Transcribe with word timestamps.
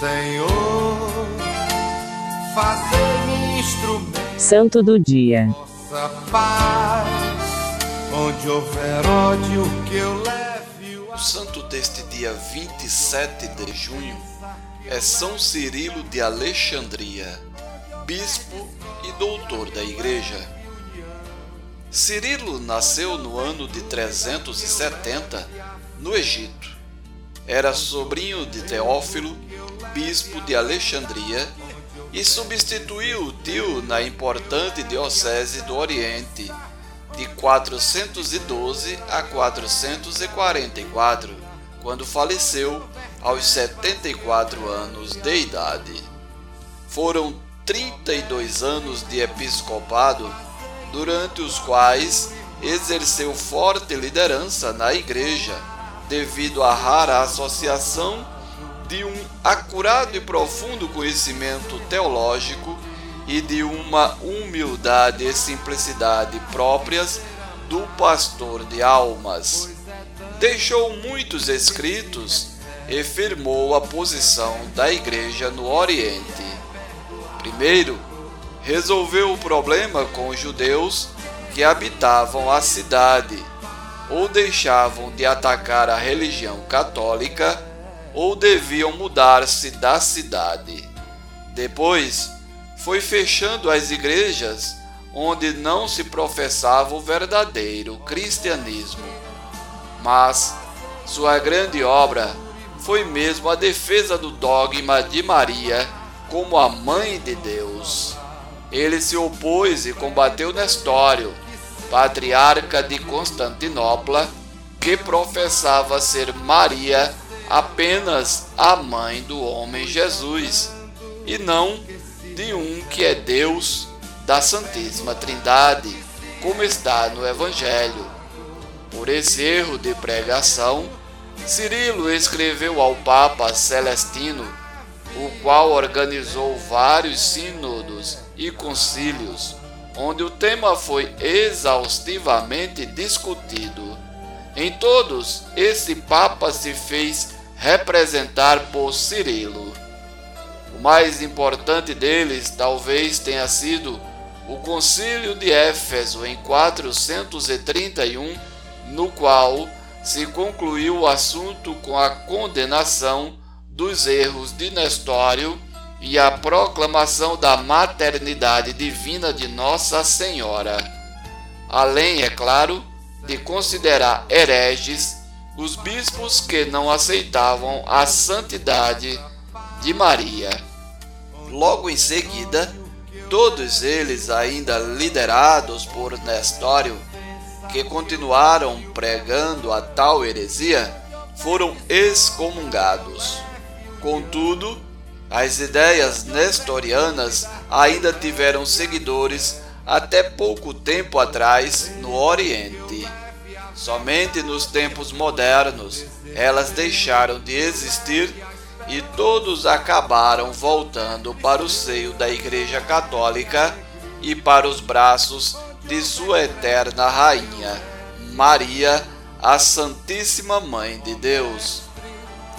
Senhor, 0.00 0.48
fazer-me 2.54 3.60
instrumento. 3.60 4.40
Santo 4.40 4.82
do 4.82 4.98
dia. 4.98 5.44
Nossa 5.44 6.08
paz, 6.30 7.06
onde 8.10 8.48
houver 8.48 9.06
ódio 9.06 9.62
que 9.86 9.96
eu 9.96 10.22
leve. 10.22 10.96
O, 10.96 11.12
o 11.12 11.18
santo 11.18 11.62
deste 11.64 12.02
dia 12.04 12.32
27 12.32 13.48
de 13.48 13.76
junho 13.76 14.16
é 14.86 15.02
São 15.02 15.38
Cirilo 15.38 16.02
de 16.04 16.18
Alexandria, 16.22 17.38
bispo 18.06 18.70
e 19.04 19.12
doutor 19.18 19.70
da 19.70 19.84
Igreja. 19.84 20.48
Cirilo 21.90 22.58
nasceu 22.58 23.18
no 23.18 23.38
ano 23.38 23.68
de 23.68 23.82
370 23.82 25.46
no 25.98 26.16
Egito 26.16 26.79
era 27.50 27.74
sobrinho 27.74 28.46
de 28.46 28.62
Teófilo, 28.62 29.36
bispo 29.92 30.40
de 30.42 30.54
Alexandria, 30.54 31.48
e 32.12 32.24
substituiu 32.24 33.24
o 33.24 33.32
tio 33.32 33.82
na 33.82 34.00
importante 34.00 34.84
diocese 34.84 35.62
do 35.62 35.76
Oriente 35.76 36.48
de 37.16 37.26
412 37.34 38.96
a 39.10 39.24
444, 39.24 41.36
quando 41.82 42.06
faleceu 42.06 42.88
aos 43.20 43.44
74 43.46 44.68
anos 44.68 45.14
de 45.14 45.34
idade. 45.34 46.04
Foram 46.86 47.34
32 47.66 48.62
anos 48.62 49.02
de 49.08 49.22
episcopado, 49.22 50.32
durante 50.92 51.42
os 51.42 51.58
quais 51.58 52.30
exerceu 52.62 53.34
forte 53.34 53.96
liderança 53.96 54.72
na 54.72 54.94
igreja, 54.94 55.79
devido 56.10 56.60
à 56.64 56.74
rara 56.74 57.22
associação 57.22 58.26
de 58.88 59.04
um 59.04 59.14
acurado 59.44 60.16
e 60.16 60.20
profundo 60.20 60.88
conhecimento 60.88 61.78
teológico 61.88 62.76
e 63.28 63.40
de 63.40 63.62
uma 63.62 64.16
humildade 64.20 65.24
e 65.24 65.32
simplicidade 65.32 66.38
próprias 66.50 67.20
do 67.68 67.82
pastor 67.96 68.64
de 68.64 68.82
almas. 68.82 69.70
Deixou 70.40 70.96
muitos 70.96 71.48
escritos 71.48 72.48
e 72.88 73.04
firmou 73.04 73.76
a 73.76 73.80
posição 73.80 74.58
da 74.74 74.92
igreja 74.92 75.48
no 75.48 75.70
Oriente. 75.70 76.42
Primeiro, 77.38 77.96
resolveu 78.62 79.32
o 79.32 79.38
problema 79.38 80.04
com 80.06 80.28
os 80.28 80.40
judeus 80.40 81.10
que 81.54 81.62
habitavam 81.62 82.50
a 82.50 82.60
cidade 82.60 83.40
ou 84.10 84.28
deixavam 84.28 85.10
de 85.12 85.24
atacar 85.24 85.88
a 85.88 85.96
religião 85.96 86.60
católica 86.68 87.60
ou 88.12 88.34
deviam 88.34 88.92
mudar-se 88.92 89.70
da 89.72 90.00
cidade. 90.00 90.88
Depois, 91.54 92.30
foi 92.76 93.00
fechando 93.00 93.70
as 93.70 93.90
igrejas 93.90 94.76
onde 95.14 95.52
não 95.52 95.86
se 95.86 96.04
professava 96.04 96.94
o 96.94 97.00
verdadeiro 97.00 97.96
cristianismo. 97.98 99.04
Mas 100.02 100.54
sua 101.06 101.38
grande 101.38 101.82
obra 101.82 102.34
foi 102.78 103.04
mesmo 103.04 103.48
a 103.48 103.54
defesa 103.54 104.16
do 104.16 104.30
dogma 104.30 105.02
de 105.02 105.22
Maria 105.22 105.88
como 106.30 106.56
a 106.56 106.68
mãe 106.68 107.20
de 107.20 107.34
Deus. 107.34 108.16
Ele 108.70 109.00
se 109.00 109.16
opôs 109.16 109.84
e 109.84 109.92
combateu 109.92 110.52
Nestório, 110.52 111.34
patriarca 111.90 112.82
de 112.82 112.98
Constantinopla, 113.00 114.28
que 114.80 114.96
professava 114.96 116.00
ser 116.00 116.32
Maria 116.34 117.12
apenas 117.48 118.46
a 118.56 118.76
mãe 118.76 119.22
do 119.22 119.42
homem 119.42 119.86
Jesus, 119.86 120.70
e 121.26 121.36
não 121.36 121.80
de 122.36 122.54
um 122.54 122.80
que 122.88 123.04
é 123.04 123.14
Deus 123.14 123.88
da 124.24 124.40
Santíssima 124.40 125.14
Trindade, 125.14 125.94
como 126.40 126.62
está 126.62 127.08
no 127.08 127.26
Evangelho. 127.26 128.06
Por 128.90 129.08
esse 129.08 129.42
erro 129.42 129.76
de 129.76 129.94
pregação, 129.96 130.88
Cirilo 131.46 132.10
escreveu 132.10 132.80
ao 132.80 132.94
Papa 132.96 133.52
Celestino, 133.52 134.46
o 135.16 135.30
qual 135.42 135.72
organizou 135.72 136.56
vários 136.68 137.20
sínodos 137.20 138.18
e 138.36 138.50
concílios, 138.50 139.56
onde 139.96 140.22
o 140.22 140.30
tema 140.30 140.76
foi 140.76 141.14
exaustivamente 141.20 142.86
discutido. 142.86 143.98
Em 144.56 144.72
todos, 144.72 145.42
esse 145.56 145.94
Papa 145.94 146.52
se 146.52 146.74
fez 146.74 147.34
representar 147.56 148.70
por 148.72 148.92
Cirilo. 148.92 149.72
O 150.76 150.80
mais 150.80 151.22
importante 151.22 151.94
deles 151.94 152.50
talvez 152.50 153.18
tenha 153.18 153.46
sido 153.46 154.00
o 154.48 154.56
Concílio 154.56 155.34
de 155.34 155.52
Éfeso 155.52 156.26
em 156.26 156.36
431, 156.36 158.36
no 158.88 159.10
qual 159.10 159.68
se 160.02 160.26
concluiu 160.26 161.00
o 161.00 161.06
assunto 161.06 161.74
com 161.76 161.98
a 161.98 162.10
condenação 162.10 163.38
dos 163.68 164.06
erros 164.06 164.56
de 164.56 164.70
Nestório 164.70 165.60
e 166.00 166.18
a 166.18 166.30
proclamação 166.30 167.36
da 167.36 167.56
maternidade 167.56 168.72
divina 168.72 169.32
de 169.32 169.46
Nossa 169.48 170.02
Senhora. 170.02 170.78
Além, 171.68 172.22
é 172.22 172.30
claro, 172.30 172.82
de 173.26 173.36
considerar 173.38 174.24
hereges 174.28 175.18
os 175.56 175.76
bispos 175.76 176.40
que 176.40 176.64
não 176.64 176.90
aceitavam 176.90 177.84
a 177.86 178.06
santidade 178.06 179.20
de 179.82 179.92
Maria. 179.92 180.50
Logo 181.50 181.90
em 181.90 181.96
seguida, 181.96 182.74
todos 183.28 183.82
eles, 183.82 184.30
ainda 184.30 184.78
liderados 184.78 185.84
por 185.84 186.18
Nestório, 186.20 186.98
que 187.70 187.84
continuaram 187.84 188.82
pregando 188.94 189.72
a 189.72 189.80
tal 189.82 190.24
heresia, 190.24 190.92
foram 191.36 191.76
excomungados. 191.88 193.38
Contudo, 194.00 194.80
as 195.30 195.60
ideias 195.60 196.24
nestorianas 196.24 197.46
ainda 197.70 198.12
tiveram 198.12 198.66
seguidores 198.66 199.62
até 199.86 200.22
pouco 200.22 200.74
tempo 200.74 201.18
atrás 201.18 201.92
no 202.00 202.12
Oriente. 202.12 203.08
Somente 203.74 204.42
nos 204.42 204.66
tempos 204.66 205.12
modernos 205.12 206.04
elas 206.34 206.70
deixaram 206.70 207.38
de 207.38 207.54
existir 207.54 208.34
e 208.88 209.00
todos 209.16 209.66
acabaram 209.66 210.52
voltando 210.52 211.32
para 211.34 211.62
o 211.62 211.68
seio 211.68 212.12
da 212.14 212.28
Igreja 212.28 212.80
Católica 212.80 213.74
e 214.20 214.34
para 214.34 214.68
os 214.68 214.80
braços 214.80 215.56
de 215.84 216.02
sua 216.02 216.42
eterna 216.42 217.08
Rainha, 217.08 217.80
Maria, 218.32 219.02
a 219.40 219.58
Santíssima 219.58 220.60
Mãe 220.60 221.00
de 221.00 221.14
Deus. 221.14 221.89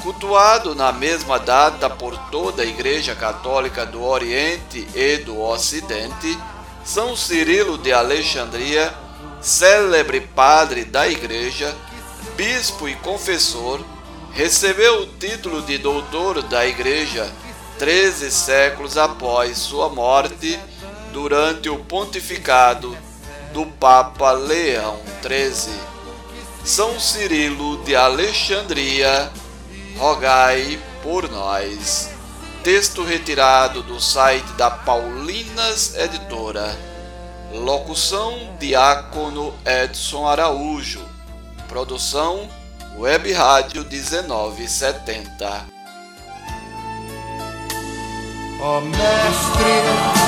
Cultuado 0.01 0.73
na 0.73 0.91
mesma 0.91 1.37
data 1.37 1.89
por 1.89 2.17
toda 2.29 2.63
a 2.63 2.65
Igreja 2.65 3.15
Católica 3.15 3.85
do 3.85 4.03
Oriente 4.03 4.87
e 4.95 5.17
do 5.17 5.39
Ocidente, 5.39 6.37
São 6.83 7.15
Cirilo 7.15 7.77
de 7.77 7.93
Alexandria, 7.93 8.93
célebre 9.39 10.21
padre 10.21 10.85
da 10.85 11.07
Igreja, 11.07 11.75
bispo 12.35 12.89
e 12.89 12.95
confessor, 12.95 13.79
recebeu 14.31 15.03
o 15.03 15.07
título 15.07 15.61
de 15.61 15.77
doutor 15.77 16.41
da 16.43 16.65
Igreja 16.65 17.31
13 17.81 18.31
séculos 18.31 18.95
após 18.95 19.57
sua 19.57 19.89
morte, 19.89 20.59
durante 21.11 21.67
o 21.67 21.77
pontificado 21.77 22.95
do 23.51 23.65
Papa 23.65 24.31
Leão 24.31 24.99
XIII. 25.21 25.73
São 26.63 26.99
Cirilo 26.99 27.83
de 27.83 27.95
Alexandria, 27.95 29.31
rogai 30.01 30.81
por 31.03 31.29
nós. 31.29 32.09
Texto 32.63 33.03
retirado 33.03 33.83
do 33.83 33.99
site 33.99 34.51
da 34.53 34.71
Paulinas 34.71 35.93
Editora. 35.95 36.75
Locução 37.53 38.57
Diácono 38.59 39.53
Edson 39.63 40.25
Araújo. 40.27 41.07
Produção 41.67 42.49
Web 42.97 43.31
Rádio 43.31 43.85
1970. 43.85 45.67
Ó 48.59 48.81
Mestre, 48.81 50.20